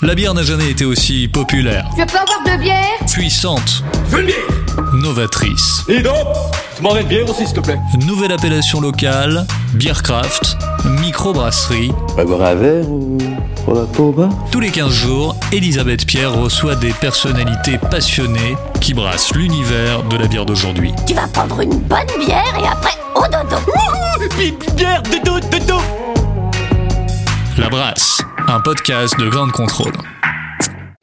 La 0.00 0.14
bière 0.14 0.32
n'a 0.32 0.44
jamais 0.44 0.70
été 0.70 0.84
aussi 0.84 1.26
populaire, 1.26 1.84
Je 1.98 2.04
peux 2.04 2.18
avoir 2.18 2.42
de 2.44 2.62
bière 2.62 2.76
puissante, 3.10 3.82
Je 4.10 4.16
veux 4.16 4.20
une 4.20 4.26
bière 4.26 4.92
novatrice. 4.94 5.82
Et 5.88 6.00
donc 6.02 6.14
Tu 6.76 6.82
m'en 6.82 6.94
une 6.96 7.08
bière 7.08 7.28
aussi, 7.28 7.44
s'il 7.46 7.54
te 7.54 7.60
plaît 7.60 7.78
Nouvelle 8.06 8.30
appellation 8.30 8.80
locale, 8.80 9.44
Beercraft, 9.74 10.56
microbrasserie. 11.00 11.90
Va 12.16 12.24
boire 12.24 12.42
un 12.42 12.54
verre 12.54 12.88
ou 12.88 13.18
on 13.66 14.30
Tous 14.52 14.60
les 14.60 14.70
15 14.70 14.92
jours, 14.92 15.34
Elisabeth 15.52 16.06
Pierre 16.06 16.32
reçoit 16.32 16.76
des 16.76 16.92
personnalités 16.92 17.78
passionnées 17.90 18.56
qui 18.80 18.94
brassent 18.94 19.34
l'univers 19.34 20.04
de 20.04 20.16
la 20.16 20.28
bière 20.28 20.46
d'aujourd'hui. 20.46 20.92
Tu 21.08 21.14
vas 21.14 21.26
prendre 21.26 21.60
une 21.60 21.76
bonne 21.76 22.06
bière 22.24 22.54
et 22.62 22.66
après 22.68 22.96
au 23.16 23.24
dodo. 23.24 23.56
Bière, 24.76 25.02
de 25.02 25.66
dos 25.66 25.80
La 27.58 27.68
Brasse, 27.68 28.22
un 28.50 28.60
podcast 28.60 29.18
de 29.20 29.28
grande 29.28 29.52
contrôle. 29.52 29.92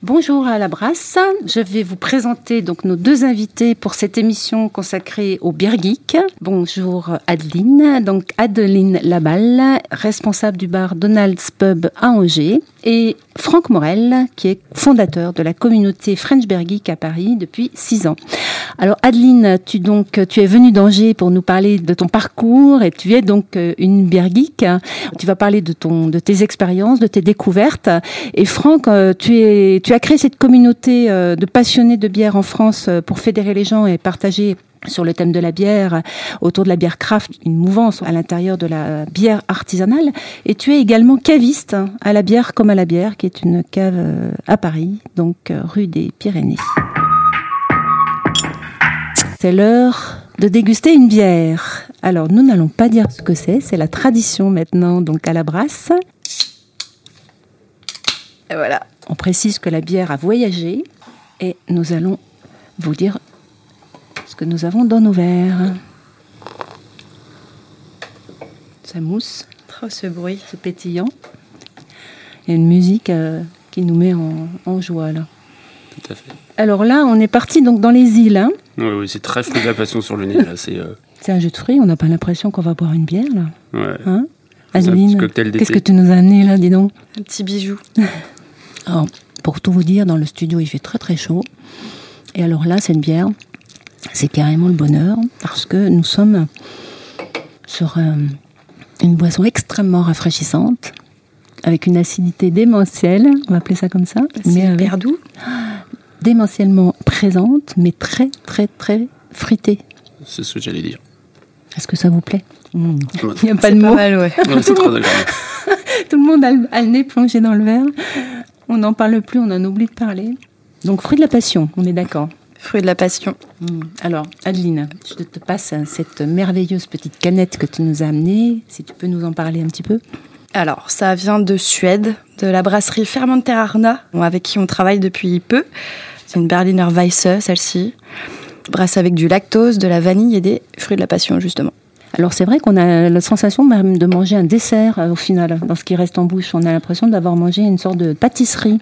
Bonjour 0.02 0.48
à 0.48 0.58
la 0.58 0.68
brasse. 0.68 1.20
Je 1.46 1.60
vais 1.60 1.84
vous 1.84 1.96
présenter 1.96 2.64
donc 2.64 2.86
nos 2.86 2.96
deux 2.96 3.24
invités 3.24 3.76
pour 3.76 3.94
cette 3.94 4.18
émission 4.18 4.68
consacrée 4.68 5.38
au 5.42 5.52
Beer 5.52 5.78
Geek. 5.80 6.18
Bonjour 6.42 7.18
Adeline, 7.28 8.04
donc 8.04 8.30
Adeline 8.40 9.00
Laballe, 9.04 9.80
responsable 9.92 10.58
du 10.58 10.68
bar 10.68 10.96
Donald's 10.96 11.52
Pub 11.52 11.88
à 11.96 12.10
Angers, 12.10 12.62
et 12.86 13.18
Franck 13.38 13.70
Morel, 13.70 14.28
qui 14.36 14.48
est 14.48 14.60
fondateur 14.74 15.34
de 15.34 15.44
la 15.44 15.54
communauté 15.54 16.16
French 16.16 16.48
Beer 16.48 16.66
Geek 16.68 16.90
à 16.90 16.96
Paris 16.96 17.36
depuis 17.36 17.72
six 17.74 18.08
ans. 18.08 18.16
Alors 18.78 18.98
Adeline, 19.02 19.58
tu 19.66 19.80
donc 19.80 20.20
tu 20.30 20.42
es 20.42 20.46
venue 20.46 20.72
d'Angers 20.72 21.14
pour 21.14 21.32
nous 21.32 21.42
parler 21.42 21.80
de 21.80 21.94
ton 21.94 22.08
parcours 22.08 22.84
et 22.84 22.92
tu 22.92 23.14
es 23.14 23.22
donc 23.22 23.58
euh, 23.58 23.74
une 23.78 24.10
geek. 24.12 24.66
Tu 25.18 25.26
vas 25.26 25.36
parler 25.36 25.62
de 25.62 25.74
ton 25.74 26.08
de 26.08 26.20
tes 26.20 26.44
expériences, 26.44 27.00
de 27.00 27.08
tes 27.08 27.22
découvertes. 27.22 27.90
Et 28.34 28.46
Franck, 28.46 28.88
euh, 28.88 29.14
tu 29.18 29.38
es 29.40 29.82
tu 29.84 29.94
as 29.94 30.00
créé 30.00 30.18
cette 30.18 30.38
communauté 30.38 31.10
euh, 31.10 31.36
de 31.36 31.46
passionnés 31.46 31.98
de 31.98 32.08
bière 32.08 32.36
en 32.36 32.44
France 32.44 32.90
pour 33.06 33.20
fédérer 33.20 33.54
les 33.54 33.64
gens 33.64 33.86
et 33.88 33.98
partager 33.98 34.56
sur 34.88 35.04
le 35.04 35.14
thème 35.14 35.32
de 35.32 35.40
la 35.40 35.52
bière, 35.52 36.02
autour 36.42 36.64
de 36.64 36.70
la 36.70 36.76
bière 36.76 36.98
craft, 36.98 37.32
une 37.46 37.58
mouvance 37.58 38.02
à 38.04 38.12
l'intérieur 38.12 38.58
de 38.58 38.68
la 38.68 39.06
bière 39.06 39.42
artisanale. 39.48 40.12
Et 40.46 40.56
tu 40.56 40.74
es 40.74 40.80
également 40.80 41.18
caviste 41.18 41.74
hein, 41.74 41.90
à 42.02 42.14
la 42.14 42.22
bière 42.22 42.54
comme 42.54 42.70
à 42.70 42.76
la 42.76 42.86
bière, 42.86 43.18
qui 43.18 43.26
est 43.26 43.42
une 43.42 43.64
cave 43.64 43.94
euh, 43.98 44.32
à 44.48 44.58
Paris, 44.58 45.00
donc 45.16 45.52
euh, 45.52 45.62
rue 45.64 45.88
des 45.88 46.12
Pyrénées. 46.18 46.58
C'est 49.40 49.52
l'heure 49.52 50.18
de 50.40 50.48
déguster 50.48 50.94
une 50.94 51.08
bière. 51.08 51.84
Alors, 52.02 52.32
nous 52.32 52.44
n'allons 52.44 52.68
pas 52.68 52.90
dire 52.90 53.12
ce 53.12 53.22
que 53.22 53.34
c'est, 53.34 53.60
c'est 53.62 53.78
la 53.78 53.88
tradition 53.88 54.50
maintenant, 54.50 55.02
donc 55.02 55.28
à 55.28 55.34
la 55.34 55.44
brasse. 55.44 55.92
Et 58.50 58.56
voilà. 58.56 58.82
On 59.08 59.16
précise 59.16 59.60
que 59.60 59.70
la 59.70 59.82
bière 59.82 60.12
a 60.12 60.16
voyagé 60.16 60.84
et 61.40 61.56
nous 61.70 61.94
allons 61.94 62.18
vous 62.80 62.96
dire 62.96 63.20
ce 64.36 64.40
que 64.40 64.44
nous 64.46 64.66
avons 64.66 64.84
dans 64.84 65.00
nos 65.00 65.14
verres. 65.14 65.74
Ça 68.84 69.00
mousse, 69.00 69.46
Oh, 69.82 69.88
ce 69.90 70.08
bruit. 70.08 70.40
c'est 70.50 70.60
pétillant. 70.60 71.08
Il 72.48 72.52
y 72.52 72.54
a 72.54 72.56
une 72.56 72.68
musique 72.68 73.10
euh, 73.10 73.42
qui 73.72 73.82
nous 73.84 73.96
met 73.96 74.14
en, 74.14 74.48
en 74.66 74.82
joie 74.82 75.12
là. 75.14 75.26
Tout 75.92 76.12
à 76.12 76.16
fait. 76.16 76.32
Alors 76.58 76.84
là, 76.84 77.06
on 77.06 77.18
est 77.20 77.28
parti 77.28 77.62
donc 77.62 77.80
dans 77.80 77.92
les 77.92 78.02
îles. 78.20 78.38
hein. 78.38 78.52
Oui, 78.78 78.88
oui, 79.00 79.08
c'est 79.10 79.22
très 79.22 79.42
fruit 79.44 79.62
de 79.62 79.66
la 79.68 79.74
passion 79.74 80.02
sur 80.02 80.18
le 80.18 80.26
nez. 80.26 80.36
Là, 80.36 80.56
c'est 80.58 80.78
euh, 80.78 80.96
C'est 81.22 81.32
un 81.32 81.40
jus 81.40 81.50
de 81.52 81.58
fruits, 81.58 81.80
on 81.82 81.86
n'a 81.86 81.96
pas 81.96 82.08
l'impression 82.08 82.52
qu'on 82.52 82.62
va 82.62 82.74
boire 82.74 82.92
une 82.94 83.06
bière 83.06 83.26
là. 83.34 83.46
ouais. 83.80 83.96
Hein 84.06 84.28
Adeline, 84.74 85.18
qu'est-ce 85.54 85.72
que 85.72 85.80
tu 85.80 85.94
nous 85.94 86.12
as 86.12 86.16
amené 86.16 86.44
là, 86.44 86.58
dis 86.58 86.70
donc 86.70 86.92
Un 87.18 87.22
petit 87.22 87.44
bijou. 87.46 87.80
Alors, 88.86 89.06
pour 89.44 89.62
tout 89.62 89.72
vous 89.72 89.84
dire, 89.84 90.06
dans 90.06 90.18
le 90.18 90.26
studio, 90.26 90.60
il 90.60 90.66
fait 90.68 90.80
très 90.80 90.98
très 90.98 91.16
chaud. 91.16 91.42
Et 92.34 92.44
alors 92.44 92.66
là, 92.66 92.80
cette 92.80 92.98
bière, 93.00 93.30
c'est 94.14 94.28
carrément 94.28 94.68
le 94.68 94.74
bonheur 94.74 95.18
parce 95.42 95.66
que 95.66 95.88
nous 95.90 96.04
sommes 96.04 96.48
sur 97.68 97.98
euh, 97.98 98.16
une 99.02 99.16
boisson 99.16 99.44
extrêmement 99.44 100.02
rafraîchissante, 100.02 100.94
avec 101.64 101.88
une 101.88 101.98
acidité 101.98 102.52
démentielle, 102.52 103.28
on 103.48 103.52
va 103.52 103.58
appeler 103.58 103.76
ça 103.76 103.90
comme 103.90 104.06
ça, 104.06 104.22
C'est 104.44 104.62
avec- 104.66 104.82
hyper 104.82 104.98
doux. 104.98 105.18
démentiellement 106.22 106.96
présente, 107.06 107.74
mais 107.78 107.92
très 107.92 108.30
très 108.46 108.68
très 108.68 109.08
fritée. 109.32 109.80
C'est 110.26 110.44
ce 110.44 110.56
que 110.56 110.60
j'allais 110.60 110.82
dire. 110.82 110.98
Est-ce 111.78 111.88
que 111.88 111.96
ça 111.96 112.10
vous 112.10 112.22
plaît? 112.22 112.44
Mm. 112.74 112.96
Ouais, 113.24 113.34
Il 113.44 113.46
n'y 113.46 113.52
a 113.52 113.56
pas 113.56 113.68
C'est 113.70 113.76
de 113.76 113.82
pas 113.82 113.90
mots. 113.90 113.96
mal, 113.96 114.18
ouais. 114.18 114.32
c'est 114.36 114.72
agréable. 114.72 115.02
Tout 116.10 116.18
le 116.18 116.24
monde 116.26 116.44
a 116.44 116.52
le, 116.52 116.68
a 116.72 116.82
le 116.82 116.88
nez 116.88 117.04
plongé 117.04 117.42
dans 117.42 117.54
le 117.54 117.64
verre. 117.64 117.86
On 118.70 118.78
n'en 118.78 118.94
parle 118.94 119.22
plus, 119.22 119.40
on 119.40 119.52
en 119.52 119.64
oublie 119.66 119.86
de 119.86 119.92
parler. 119.92 120.36
Donc, 120.84 121.02
fruit 121.02 121.16
de 121.18 121.22
la 121.22 121.28
passion, 121.28 121.70
on 121.78 121.86
est 121.86 121.94
d'accord. 121.94 122.30
Fruit 122.58 122.82
de 122.82 122.86
la 122.86 122.96
passion. 122.96 123.36
Hmm. 123.62 123.82
Alors, 124.02 124.26
Adeline, 124.44 124.90
je 125.08 125.24
te 125.24 125.40
passe 125.40 125.74
cette 125.86 126.22
merveilleuse 126.22 126.88
petite 126.88 127.20
canette 127.20 127.58
que 127.58 127.66
tu 127.66 127.82
nous 127.82 128.02
as 128.02 128.08
amenée. 128.08 128.64
Si 128.68 128.84
tu 128.84 128.94
peux 128.94 129.08
nous 129.08 129.24
en 129.26 129.34
parler 129.34 129.62
un 129.62 129.68
petit 129.68 129.84
peu. 129.84 130.00
Alors, 130.54 130.90
ça 130.90 131.16
vient 131.16 131.40
de 131.40 131.58
Suède, 131.58 132.16
de 132.40 132.48
la 132.48 132.64
brasserie 132.64 133.06
Fermenter 133.06 133.52
Arna, 133.52 134.02
avec 134.14 134.44
qui 134.44 134.58
on 134.58 134.66
travaille 134.66 135.00
depuis 135.00 135.42
peu. 135.42 135.66
C'est 136.26 136.40
une 136.40 136.48
Berliner 136.48 136.88
Weisse, 136.90 137.28
celle-ci. 137.40 137.94
Brasse 138.72 138.98
avec 138.98 139.14
du 139.14 139.28
lactose, 139.28 139.78
de 139.78 139.88
la 139.88 140.00
vanille 140.00 140.36
et 140.36 140.42
des 140.42 140.62
fruits 140.78 140.96
de 140.96 141.02
la 141.02 141.08
passion, 141.08 141.40
justement. 141.40 141.72
Alors, 142.18 142.32
c'est 142.32 142.46
vrai 142.46 142.60
qu'on 142.60 142.78
a 142.78 143.10
la 143.10 143.22
sensation 143.22 143.66
même 143.66 143.98
de 143.98 144.06
manger 144.06 144.38
un 144.38 144.46
dessert 144.46 145.00
euh, 145.00 145.10
au 145.10 145.16
final, 145.16 145.60
dans 145.68 145.76
ce 145.76 145.84
qui 145.84 145.96
reste 145.96 146.18
en 146.18 146.24
bouche. 146.24 146.56
On 146.56 146.64
a 146.64 146.72
l'impression 146.72 147.08
d'avoir 147.08 147.36
mangé 147.36 147.62
une 147.62 147.78
sorte 147.78 147.98
de 147.98 148.14
pâtisserie. 148.14 148.80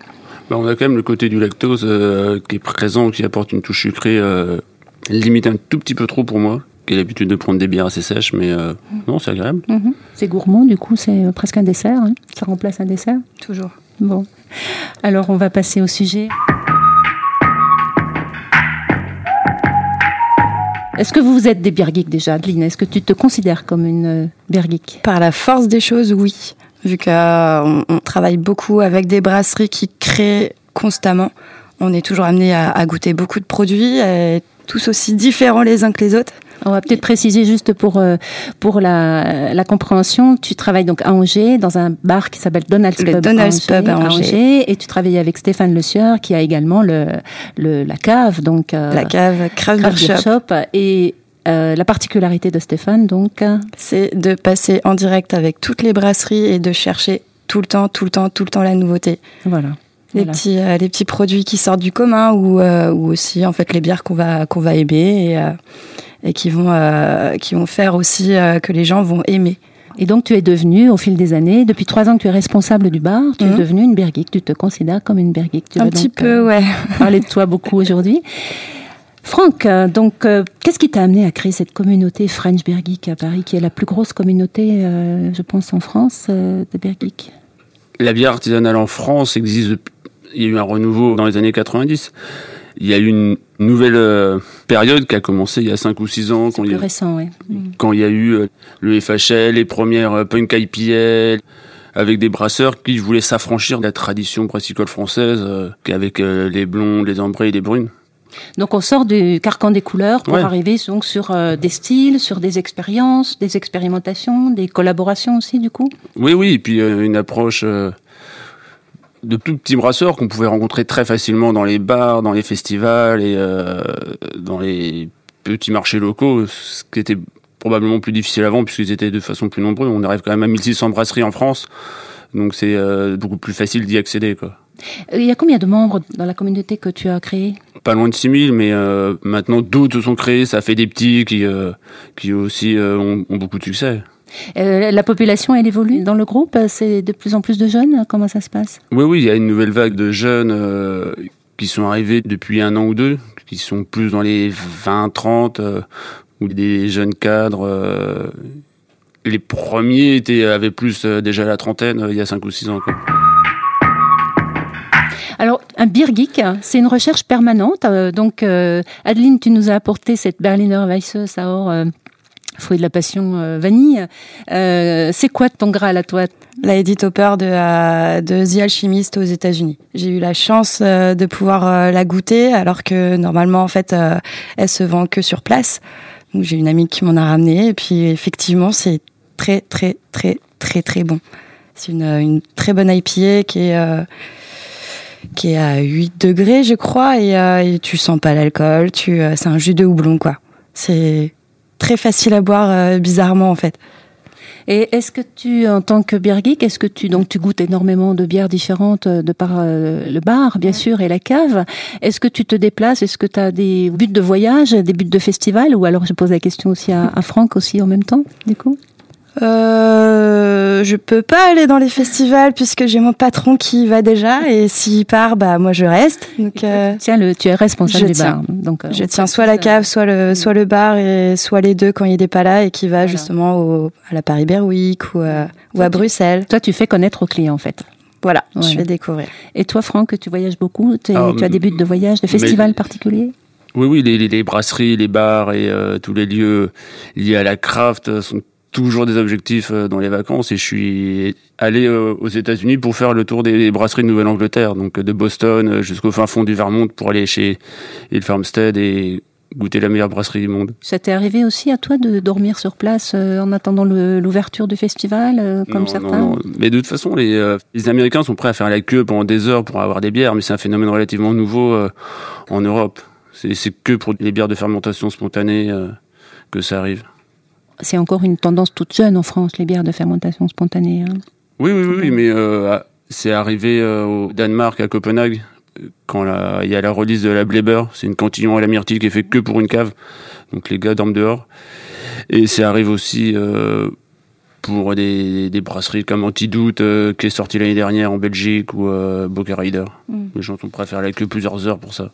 Bah, 0.49 0.57
on 0.57 0.67
a 0.67 0.75
quand 0.75 0.85
même 0.85 0.95
le 0.97 1.03
côté 1.03 1.29
du 1.29 1.39
lactose 1.39 1.83
euh, 1.87 2.39
qui 2.47 2.57
est 2.57 2.59
présent, 2.59 3.09
qui 3.11 3.23
apporte 3.23 3.51
une 3.53 3.61
touche 3.61 3.81
sucrée, 3.81 4.17
euh, 4.19 4.57
limite 5.09 5.47
un 5.47 5.55
tout 5.69 5.79
petit 5.79 5.95
peu 5.95 6.05
trop 6.07 6.23
pour 6.23 6.39
moi, 6.39 6.61
qui 6.85 6.93
a 6.93 6.97
l'habitude 6.97 7.29
de 7.29 7.35
prendre 7.35 7.59
des 7.59 7.67
bières 7.67 7.85
assez 7.85 8.01
sèches, 8.01 8.33
mais 8.33 8.51
euh, 8.51 8.73
non, 9.07 9.19
c'est 9.19 9.31
agréable. 9.31 9.61
Mhm. 9.67 9.93
C'est 10.13 10.27
gourmand, 10.27 10.65
du 10.65 10.77
coup, 10.77 10.95
c'est 10.95 11.31
presque 11.33 11.57
un 11.57 11.63
dessert. 11.63 11.97
hein. 12.01 12.13
Ça 12.37 12.45
remplace 12.45 12.79
un 12.81 12.85
dessert? 12.85 13.17
Toujours. 13.41 13.71
Bon. 13.99 14.25
Alors, 15.01 15.29
on 15.29 15.37
va 15.37 15.49
passer 15.49 15.81
au 15.81 15.87
sujet. 15.87 16.27
Est-ce 20.97 21.11
que 21.11 21.19
vous 21.19 21.47
êtes 21.47 21.61
des 21.61 21.73
geeks 21.75 22.09
déjà, 22.09 22.35
Adeline? 22.35 22.61
Est-ce 22.63 22.77
que 22.77 22.85
tu 22.85 23.01
te 23.01 23.13
considères 23.13 23.65
comme 23.65 23.85
une 23.85 24.05
euh, 24.05 24.25
beer 24.49 24.61
geek? 24.69 24.99
Par 25.03 25.19
la 25.19 25.31
force 25.31 25.67
des 25.67 25.79
choses, 25.79 26.13
oui. 26.13 26.53
Vu 26.85 26.97
qu'on 26.97 27.85
on 27.87 27.99
travaille 27.99 28.37
beaucoup 28.37 28.81
avec 28.81 29.07
des 29.07 29.21
brasseries 29.21 29.69
qui 29.69 29.89
créent 29.99 30.53
constamment, 30.73 31.31
on 31.79 31.93
est 31.93 32.05
toujours 32.05 32.25
amené 32.25 32.53
à, 32.53 32.71
à 32.71 32.85
goûter 32.85 33.13
beaucoup 33.13 33.39
de 33.39 33.45
produits, 33.45 33.99
et 33.99 34.41
tous 34.67 34.87
aussi 34.87 35.13
différents 35.13 35.63
les 35.63 35.83
uns 35.83 35.91
que 35.91 36.03
les 36.03 36.15
autres. 36.15 36.33
On 36.65 36.71
va 36.71 36.79
peut-être 36.79 37.01
préciser 37.01 37.43
juste 37.43 37.73
pour, 37.73 37.97
euh, 37.97 38.15
pour 38.61 38.79
la, 38.79 39.53
la 39.53 39.63
compréhension. 39.65 40.37
Tu 40.37 40.55
travailles 40.55 40.85
donc 40.85 41.01
à 41.01 41.11
Angers 41.11 41.57
dans 41.57 41.77
un 41.77 41.93
bar 42.03 42.29
qui 42.29 42.39
s'appelle 42.39 42.63
Donald's 42.69 43.03
Pub, 43.03 43.19
Donald's 43.19 43.69
à 43.69 43.73
Angers, 43.73 43.83
Pub 43.83 43.89
à 43.89 43.99
Angers. 43.99 44.71
Et 44.71 44.75
tu 44.77 44.87
travailles 44.87 45.17
avec 45.17 45.37
Stéphane 45.37 45.73
Le 45.73 45.81
Sieur 45.81 46.21
qui 46.21 46.33
a 46.33 46.39
également 46.39 46.81
le, 46.81 47.07
le, 47.57 47.83
la 47.83 47.97
cave. 47.97 48.41
Donc, 48.41 48.73
euh, 48.73 48.93
La 48.93 49.03
cave 49.03 49.49
Craft 49.55 49.97
Shop, 49.97 50.13
Shop. 50.23 50.55
Et 50.73 51.15
euh, 51.47 51.75
la 51.75 51.85
particularité 51.85 52.51
de 52.51 52.59
Stéphane, 52.59 53.05
donc, 53.07 53.43
c'est 53.77 54.15
de 54.15 54.35
passer 54.35 54.79
en 54.83 54.93
direct 54.95 55.33
avec 55.33 55.59
toutes 55.61 55.81
les 55.81 55.93
brasseries 55.93 56.45
et 56.45 56.59
de 56.59 56.71
chercher 56.71 57.21
tout 57.47 57.59
le 57.59 57.67
temps, 57.67 57.87
tout 57.89 58.05
le 58.05 58.09
temps, 58.11 58.29
tout 58.29 58.43
le 58.45 58.49
temps 58.49 58.63
la 58.63 58.75
nouveauté. 58.75 59.19
voilà. 59.45 59.69
Les 60.15 60.21
Voilà. 60.21 60.31
petits, 60.31 60.59
euh, 60.59 60.77
les 60.77 60.89
petits 60.89 61.05
produits 61.05 61.43
qui 61.43 61.57
sortent 61.57 61.79
du 61.79 61.91
commun 61.91 62.33
ou, 62.33 62.59
euh, 62.59 62.91
ou 62.91 63.07
aussi 63.11 63.45
en 63.47 63.51
fait 63.51 63.73
les 63.73 63.81
bières 63.81 64.03
qu'on 64.03 64.13
va 64.13 64.45
qu'on 64.45 64.59
va 64.59 64.75
aimer 64.75 65.33
et, 66.23 66.29
et 66.29 66.33
qui 66.33 66.51
vont 66.51 66.71
qui 67.41 67.55
vont 67.55 67.65
faire 67.65 67.95
aussi 67.95 68.33
que 68.61 68.71
les 68.71 68.85
gens 68.85 69.01
vont 69.01 69.23
aimer. 69.27 69.57
Et 69.99 70.05
donc, 70.07 70.23
tu 70.23 70.33
es 70.35 70.41
devenue, 70.41 70.89
au 70.89 70.97
fil 70.97 71.17
des 71.17 71.33
années, 71.33 71.65
depuis 71.65 71.85
trois 71.85 72.09
ans 72.09 72.17
que 72.17 72.23
tu 72.23 72.27
es 72.27 72.31
responsable 72.31 72.89
du 72.89 72.99
bar, 72.99 73.21
tu 73.37 73.45
es 73.45 73.47
Mhm. 73.49 73.57
devenue 73.57 73.83
une 73.83 73.95
geek. 73.97 74.31
Tu 74.31 74.41
te 74.41 74.51
considères 74.53 75.03
comme 75.03 75.19
une 75.19 75.33
geek. 75.35 75.65
Tu 75.69 75.79
un 75.79 75.87
petit 75.87 76.07
donc, 76.07 76.15
peu, 76.17 76.47
ouais. 76.47 76.63
parler 76.97 77.19
de 77.19 77.25
toi 77.27 77.45
beaucoup 77.45 77.77
aujourd'hui. 77.77 78.21
Franck, 79.23 79.65
euh, 79.65 79.87
donc, 79.87 80.25
euh, 80.25 80.43
qu'est-ce 80.59 80.77
qui 80.77 80.89
t'a 80.89 81.01
amené 81.03 81.25
à 81.25 81.31
créer 81.31 81.51
cette 81.53 81.71
communauté 81.71 82.27
French 82.27 82.63
Beer 82.63 82.79
Geek 82.85 83.07
à 83.07 83.15
Paris, 83.15 83.43
qui 83.45 83.55
est 83.55 83.59
la 83.61 83.69
plus 83.69 83.85
grosse 83.85 84.11
communauté, 84.13 84.83
euh, 84.83 85.33
je 85.33 85.41
pense, 85.41 85.73
en 85.73 85.79
France, 85.79 86.27
euh, 86.29 86.65
de 86.71 86.77
Beer 86.77 86.95
Geek 87.01 87.31
La 87.99 88.11
bière 88.13 88.31
artisanale 88.31 88.75
en 88.75 88.87
France 88.87 89.37
existe. 89.37 89.69
depuis- 89.69 89.93
Il 90.35 90.41
y 90.41 90.45
a 90.45 90.49
eu 90.49 90.57
un 90.57 90.63
renouveau 90.63 91.15
dans 91.15 91.25
les 91.25 91.37
années 91.37 91.51
90. 91.51 92.11
Il 92.77 92.87
y 92.87 92.93
a 92.93 92.97
eu 92.97 93.05
une 93.05 93.37
nouvelle 93.59 94.39
période 94.67 95.05
qui 95.05 95.15
a 95.15 95.19
commencé 95.21 95.61
il 95.61 95.67
y 95.67 95.71
a 95.71 95.77
5 95.77 95.99
ou 95.99 96.07
6 96.07 96.31
ans, 96.31 96.49
quand 96.51 96.63
il, 96.63 96.67
y 96.67 96.69
Plus 96.71 96.77
a, 96.77 96.81
récent, 96.81 97.15
oui. 97.17 97.25
quand 97.77 97.93
il 97.93 97.99
y 97.99 98.03
a 98.03 98.09
eu 98.09 98.47
le 98.81 98.99
FHL, 98.99 99.51
les 99.53 99.63
premières 99.65 100.27
punk 100.27 100.51
IPL, 100.53 101.39
avec 101.93 102.17
des 102.17 102.29
brasseurs 102.29 102.81
qui 102.81 102.97
voulaient 102.97 103.21
s'affranchir 103.21 103.77
de 103.77 103.83
la 103.83 103.91
tradition 103.91 104.45
brassicole 104.45 104.87
française, 104.87 105.39
avec 105.87 106.17
les 106.17 106.65
blonds, 106.65 107.03
les 107.03 107.19
ambrés 107.19 107.49
et 107.49 107.51
les 107.51 107.61
brunes. 107.61 107.89
Donc, 108.57 108.73
on 108.73 108.81
sort 108.81 109.05
du 109.05 109.39
carcan 109.41 109.71
des 109.71 109.81
couleurs 109.81 110.23
pour 110.23 110.33
Ouais. 110.35 110.41
arriver 110.41 110.77
donc 110.87 111.05
sur 111.05 111.31
euh, 111.31 111.55
des 111.55 111.69
styles, 111.69 112.19
sur 112.19 112.39
des 112.39 112.59
expériences, 112.59 113.37
des 113.39 113.57
expérimentations, 113.57 114.49
des 114.49 114.67
collaborations 114.67 115.37
aussi, 115.37 115.59
du 115.59 115.69
coup? 115.69 115.89
Oui, 116.15 116.33
oui, 116.33 116.53
et 116.53 116.59
puis 116.59 116.79
euh, 116.81 117.01
une 117.03 117.15
approche 117.15 117.63
euh, 117.63 117.91
de 119.23 119.35
tout 119.37 119.57
petits 119.57 119.75
brasseurs 119.75 120.15
qu'on 120.15 120.27
pouvait 120.27 120.47
rencontrer 120.47 120.85
très 120.85 121.05
facilement 121.05 121.53
dans 121.53 121.63
les 121.63 121.79
bars, 121.79 122.21
dans 122.21 122.33
les 122.33 122.41
festivals 122.43 123.21
et 123.21 123.37
dans 124.37 124.59
les 124.59 125.09
petits 125.43 125.71
marchés 125.71 125.99
locaux, 125.99 126.45
ce 126.47 126.83
qui 126.91 126.99
était 126.99 127.17
probablement 127.59 127.99
plus 128.01 128.11
difficile 128.11 128.43
avant 128.43 128.65
puisqu'ils 128.65 128.91
étaient 128.91 129.11
de 129.11 129.19
façon 129.21 129.47
plus 129.47 129.61
nombreux. 129.61 129.87
On 129.87 130.03
arrive 130.03 130.21
quand 130.21 130.31
même 130.31 130.43
à 130.43 130.47
1600 130.47 130.89
brasseries 130.89 131.23
en 131.23 131.31
France, 131.31 131.67
donc 132.33 132.53
c'est 132.53 132.75
beaucoup 133.15 133.37
plus 133.37 133.53
facile 133.53 133.85
d'y 133.85 133.97
accéder. 133.97 134.35
Quoi. 134.35 134.57
Euh, 135.13 135.17
Il 135.17 135.25
y 135.25 135.31
a 135.31 135.35
combien 135.35 135.57
de 135.57 135.65
membres 135.65 136.01
dans 136.17 136.25
la 136.25 136.33
communauté 136.33 136.77
que 136.77 136.89
tu 136.89 137.09
as 137.09 137.19
créée 137.19 137.55
Pas 137.83 137.93
loin 137.93 138.09
de 138.09 138.13
6000, 138.13 138.51
mais 138.53 138.71
euh, 138.71 139.15
maintenant 139.23 139.61
d'autres 139.61 139.97
se 139.97 140.01
sont 140.01 140.15
créés, 140.15 140.45
ça 140.45 140.61
fait 140.61 140.75
des 140.75 140.87
petits 140.87 141.25
qui, 141.25 141.43
euh, 141.45 141.71
qui 142.15 142.33
aussi 142.33 142.75
euh, 142.75 142.97
ont, 142.97 143.25
ont 143.29 143.37
beaucoup 143.37 143.59
de 143.59 143.63
succès. 143.63 144.01
La 144.55 145.03
population, 145.03 145.53
elle 145.53 145.67
évolue 145.67 146.01
dans 146.01 146.15
le 146.15 146.25
groupe? 146.25 146.57
C'est 146.67 147.03
de 147.03 147.11
plus 147.11 147.35
en 147.35 147.41
plus 147.41 147.59
de 147.59 147.67
jeunes? 147.67 148.03
Comment 148.09 148.27
ça 148.27 148.41
se 148.41 148.49
passe? 148.49 148.79
Oui, 148.91 149.03
oui, 149.03 149.19
il 149.19 149.25
y 149.25 149.29
a 149.29 149.35
une 149.35 149.45
nouvelle 149.45 149.69
vague 149.69 149.93
de 149.93 150.11
jeunes 150.11 150.51
qui 151.57 151.67
sont 151.67 151.85
arrivés 151.85 152.21
depuis 152.21 152.59
un 152.59 152.75
an 152.75 152.85
ou 152.85 152.95
deux, 152.95 153.19
qui 153.45 153.57
sont 153.57 153.83
plus 153.83 154.09
dans 154.09 154.23
les 154.23 154.49
20, 154.49 155.13
30, 155.13 155.59
euh, 155.59 155.81
ou 156.41 156.47
des 156.47 156.89
jeunes 156.89 157.13
cadres. 157.13 158.31
les 159.23 159.39
premiers 159.39 160.15
étaient, 160.15 160.45
avaient 160.45 160.71
plus 160.71 161.05
déjà 161.05 161.45
la 161.45 161.57
trentaine, 161.57 162.05
il 162.09 162.15
y 162.15 162.21
a 162.21 162.25
5 162.25 162.43
ou 162.43 162.49
6 162.49 162.69
ans. 162.69 162.79
Quoi. 162.83 162.95
Un 165.77 165.87
beer 165.87 166.07
geek, 166.13 166.41
c'est 166.61 166.77
une 166.77 166.87
recherche 166.87 167.23
permanente. 167.23 167.85
Euh, 167.85 168.11
donc, 168.11 168.43
euh, 168.43 168.83
Adeline, 169.05 169.39
tu 169.39 169.49
nous 169.49 169.69
as 169.69 169.75
apporté 169.75 170.15
cette 170.15 170.41
Berliner 170.41 170.85
Weisse 170.87 171.17
Sour, 171.25 171.69
euh, 171.69 171.85
fruit 172.59 172.77
de 172.77 172.83
la 172.83 172.91
passion 172.91 173.57
vanille. 173.57 174.05
C'est 174.47 175.29
quoi 175.31 175.49
ton 175.49 175.71
Graal 175.71 175.97
à 175.97 176.03
toi? 176.03 176.25
La 176.61 176.75
Edith 176.75 177.03
Hopper 177.03 177.35
de, 177.39 178.21
de 178.21 178.45
The 178.45 178.61
Alchemist 178.61 179.17
aux 179.17 179.23
États-Unis. 179.23 179.79
J'ai 179.95 180.09
eu 180.09 180.19
la 180.19 180.35
chance 180.35 180.79
de 180.79 181.25
pouvoir 181.25 181.91
la 181.91 182.05
goûter, 182.05 182.53
alors 182.53 182.83
que 182.83 183.17
normalement, 183.17 183.63
en 183.63 183.67
fait, 183.67 183.95
elle 184.57 184.69
se 184.69 184.83
vend 184.83 185.07
que 185.07 185.23
sur 185.23 185.41
place. 185.41 185.81
J'ai 186.35 186.57
une 186.57 186.67
amie 186.67 186.87
qui 186.87 187.03
m'en 187.05 187.17
a 187.17 187.25
ramené, 187.25 187.69
et 187.69 187.73
puis 187.73 188.05
effectivement, 188.05 188.71
c'est 188.71 189.01
très, 189.35 189.61
très, 189.61 189.97
très, 190.11 190.37
très, 190.59 190.83
très 190.83 191.03
bon. 191.03 191.19
C'est 191.73 191.91
une, 191.91 192.03
une 192.03 192.41
très 192.55 192.73
bonne 192.73 192.91
IPA 192.91 193.45
qui 193.47 193.61
est, 193.61 194.05
qui 195.35 195.51
est 195.51 195.57
à 195.57 195.79
8 195.79 196.13
degrés, 196.19 196.63
je 196.63 196.75
crois, 196.75 197.19
et, 197.19 197.37
euh, 197.37 197.63
et 197.63 197.79
tu 197.79 197.97
sens 197.97 198.19
pas 198.19 198.33
l'alcool. 198.33 198.91
Tu, 198.91 199.21
euh, 199.21 199.35
c'est 199.35 199.49
un 199.49 199.57
jus 199.57 199.73
de 199.73 199.85
houblon, 199.85 200.17
quoi. 200.17 200.37
C'est 200.73 201.33
très 201.77 201.97
facile 201.97 202.33
à 202.33 202.41
boire, 202.41 202.69
euh, 202.69 202.99
bizarrement, 202.99 203.49
en 203.49 203.55
fait. 203.55 203.75
Et 204.67 204.95
est-ce 204.95 205.11
que 205.11 205.21
tu, 205.21 205.67
en 205.67 205.81
tant 205.81 206.03
que 206.03 206.15
beer 206.15 206.39
geek, 206.41 206.63
est-ce 206.63 206.79
que 206.79 206.87
tu 206.87 207.09
donc 207.09 207.27
tu 207.27 207.37
goûtes 207.37 207.59
énormément 207.59 208.13
de 208.13 208.25
bières 208.25 208.47
différentes 208.47 209.07
euh, 209.07 209.21
de 209.21 209.33
par 209.33 209.65
le 209.65 210.19
bar, 210.21 210.57
bien 210.57 210.71
sûr, 210.71 211.01
et 211.01 211.09
la 211.09 211.19
cave 211.19 211.65
Est-ce 212.01 212.21
que 212.21 212.29
tu 212.29 212.45
te 212.45 212.55
déplaces? 212.55 213.01
Est-ce 213.01 213.17
que 213.17 213.27
tu 213.27 213.39
as 213.39 213.51
des 213.51 213.89
buts 213.89 214.07
de 214.07 214.21
voyage, 214.21 214.71
des 214.71 214.93
buts 214.93 215.03
de 215.03 215.19
festival? 215.19 215.75
Ou 215.75 215.83
alors 215.83 216.05
je 216.05 216.13
pose 216.13 216.31
la 216.31 216.39
question 216.39 216.69
aussi 216.69 216.93
à, 216.93 217.11
à 217.13 217.21
Franck 217.21 217.57
aussi 217.57 217.81
en 217.81 217.87
même 217.87 218.03
temps, 218.03 218.23
du 218.47 218.55
coup 218.55 218.77
Euh, 219.41 220.83
je 220.83 220.95
peux 220.95 221.21
pas 221.21 221.49
aller 221.51 221.65
dans 221.67 221.77
les 221.77 221.89
festivals 221.89 222.53
puisque 222.53 222.85
j'ai 222.85 222.99
mon 222.99 223.13
patron 223.13 223.57
qui 223.57 223.83
y 223.83 223.87
va 223.87 224.01
déjà 224.01 224.47
et 224.47 224.67
s'il 224.67 225.05
part, 225.05 225.35
bah 225.37 225.57
moi 225.59 225.73
je 225.73 225.85
reste. 225.85 226.29
Donc 226.37 226.63
euh, 226.63 226.93
Tiens, 226.99 227.17
le, 227.17 227.33
tu 227.33 227.47
es 227.47 227.55
responsable 227.55 228.07
je 228.07 228.13
du 228.13 228.19
bar. 228.19 228.41
tiens. 228.41 228.43
Donc, 228.49 228.85
euh, 228.85 228.89
je 228.91 229.03
tiens 229.05 229.25
soit 229.27 229.45
la 229.45 229.53
euh, 229.53 229.57
cave, 229.57 229.83
soit 229.83 230.05
le 230.05 230.35
soit 230.35 230.53
le 230.53 230.65
bar 230.65 230.97
et 230.97 231.35
soit 231.35 231.61
les 231.61 231.75
deux 231.75 231.91
quand 231.91 232.05
il 232.05 232.19
n'est 232.19 232.27
pas 232.27 232.43
là 232.43 232.63
et 232.63 232.71
qui 232.71 232.87
va 232.87 232.97
Voilà. 232.99 233.07
justement 233.07 233.57
au, 233.59 233.91
à 234.09 234.13
la 234.13 234.21
Paris 234.21 234.45
Beer 234.45 234.59
Week 234.61 235.13
ou, 235.15 235.19
à- 235.19 235.47
ou 235.73 235.81
à 235.81 235.89
Bruxelles. 235.89 236.45
Toi, 236.45 236.59
tu 236.59 236.73
fais 236.73 236.87
connaître 236.87 237.23
aux 237.23 237.27
clients 237.27 237.53
en 237.55 237.57
fait. 237.59 237.83
Voilà, 238.21 238.43
Voilà. 238.53 238.69
je 238.69 238.77
vais 238.77 238.83
découvrir. 238.85 239.27
Et 239.53 239.65
toi, 239.65 239.81
Franck, 239.81 240.17
tu 240.19 240.29
voyages 240.29 240.57
beaucoup? 240.57 240.95
Alors, 241.09 241.35
Tu 241.35 241.43
as 241.43 241.49
des 241.49 241.59
buts 241.59 241.71
de 241.77 241.83
voyage, 241.83 242.21
de 242.21 242.27
mais- 242.31 242.39
festivals 242.39 242.73
particuliers? 242.73 243.31
Oui, 243.75 243.87
oui, 243.87 244.03
les, 244.03 244.17
les- 244.19 244.27
les 244.27 244.43
brasseries, 244.43 244.95
les 244.95 245.07
bars 245.07 245.51
et 245.53 245.67
euh, 245.67 245.97
tous 245.97 246.13
les 246.13 246.25
lieux 246.27 246.69
liés 247.15 247.35
à 247.35 247.43
la 247.43 247.57
craft 247.57 248.07
euh, 248.07 248.21
sont 248.21 248.41
toujours 248.73 249.05
des 249.05 249.15
objectifs 249.15 249.71
euh, 249.71 249.87
dans 249.87 249.99
les 249.99 250.09
vacances 250.09 250.51
et 250.51 250.57
je 250.57 250.63
suis 250.63 251.35
allé 251.57 251.85
euh, 251.85 252.13
aux 252.19 252.27
États-Unis 252.27 252.77
pour 252.77 252.95
faire 252.95 253.13
le 253.13 253.23
tour 253.23 253.43
des 253.43 253.71
brasseries 253.71 254.01
de 254.01 254.07
Nouvelle-Angleterre, 254.07 254.75
donc 254.75 254.97
euh, 254.97 255.03
de 255.03 255.13
Boston 255.13 255.81
jusqu'au 255.81 256.11
fin 256.11 256.27
fond 256.27 256.43
du 256.43 256.53
Vermont 256.53 256.87
pour 256.87 257.11
aller 257.11 257.25
chez 257.25 257.59
Hill 258.11 258.23
Farmstead 258.23 258.75
et 258.75 259.23
goûter 259.55 259.79
la 259.79 259.87
meilleure 259.87 260.09
brasserie 260.09 260.41
du 260.41 260.47
monde. 260.47 260.73
Ça 260.81 260.97
t'est 260.97 261.11
arrivé 261.11 261.45
aussi 261.45 261.71
à 261.71 261.77
toi 261.77 261.99
de 261.99 262.19
dormir 262.19 262.57
sur 262.57 262.75
place 262.75 263.13
en 263.13 263.51
attendant 263.51 263.85
l'ouverture 263.85 264.67
du 264.67 264.75
festival, 264.75 265.63
comme 265.71 265.81
Non, 265.81 265.87
certains 265.87 266.19
non, 266.19 266.29
non. 266.31 266.39
Mais 266.57 266.71
de 266.71 266.77
toute 266.77 266.87
façon, 266.87 267.13
les, 267.13 267.57
les 267.75 267.87
Américains 267.87 268.23
sont 268.23 268.33
prêts 268.33 268.49
à 268.49 268.53
faire 268.53 268.71
la 268.71 268.81
queue 268.81 269.05
pendant 269.05 269.25
des 269.25 269.47
heures 269.47 269.63
pour 269.63 269.79
avoir 269.79 270.01
des 270.01 270.09
bières, 270.09 270.33
mais 270.33 270.41
c'est 270.41 270.53
un 270.53 270.57
phénomène 270.57 270.89
relativement 270.89 271.35
nouveau 271.35 271.77
en 272.49 272.61
Europe. 272.61 272.99
C'est 273.31 273.53
que 273.83 273.93
pour 273.93 274.15
les 274.19 274.31
bières 274.31 274.47
de 274.47 274.55
fermentation 274.55 275.11
spontanée 275.11 275.71
que 276.49 276.61
ça 276.61 276.79
arrive. 276.79 277.03
C'est 277.79 277.97
encore 277.97 278.23
une 278.23 278.37
tendance 278.37 278.73
toute 278.73 278.93
jeune 278.93 279.17
en 279.17 279.23
France, 279.23 279.57
les 279.57 279.65
bières 279.65 279.83
de 279.83 279.91
fermentation 279.91 280.47
spontanée. 280.47 281.03
hein. 281.07 281.13
Oui, 281.59 281.71
oui, 281.71 281.83
oui, 281.83 281.95
oui, 282.01 282.11
mais 282.11 282.29
euh, 282.29 282.79
c'est 283.09 283.31
arrivé 283.31 283.79
euh, 283.79 284.05
au 284.05 284.33
Danemark, 284.33 284.79
à 284.79 284.87
Copenhague, 284.87 285.41
quand 286.07 286.23
il 286.61 286.69
y 286.69 286.75
a 286.75 286.81
la 286.81 286.91
release 286.91 287.23
de 287.23 287.29
la 287.29 287.45
Bleber. 287.45 287.89
C'est 287.93 288.07
une 288.07 288.15
cantillon 288.15 288.57
à 288.57 288.61
la 288.61 288.67
myrtille 288.67 288.99
qui 288.99 289.07
est 289.07 289.11
fait 289.11 289.23
que 289.23 289.39
pour 289.39 289.59
une 289.59 289.67
cave. 289.67 289.93
Donc 290.51 290.69
les 290.69 290.79
gars 290.79 290.95
dorment 290.95 291.13
dehors. 291.13 291.47
Et 292.29 292.47
c'est 292.47 292.63
arrivé 292.63 292.89
aussi 292.89 293.33
euh, 293.35 293.89
pour 294.61 294.95
des, 294.95 295.49
des 295.49 295.61
brasseries 295.61 296.05
comme 296.05 296.23
Antidoute, 296.23 296.81
qui 297.17 297.27
est 297.27 297.31
sorti 297.31 297.59
l'année 297.59 297.75
dernière 297.75 298.11
en 298.11 298.17
Belgique, 298.17 298.73
ou 298.73 298.89
Boca 299.29 299.55
Rider. 299.55 299.85
Mm. 300.09 300.25
Les 300.35 300.41
gens 300.41 300.57
faire 300.57 301.01
la 301.01 301.11
queue 301.11 301.27
plusieurs 301.27 301.67
heures 301.67 301.79
pour 301.79 301.93
ça. 301.93 302.11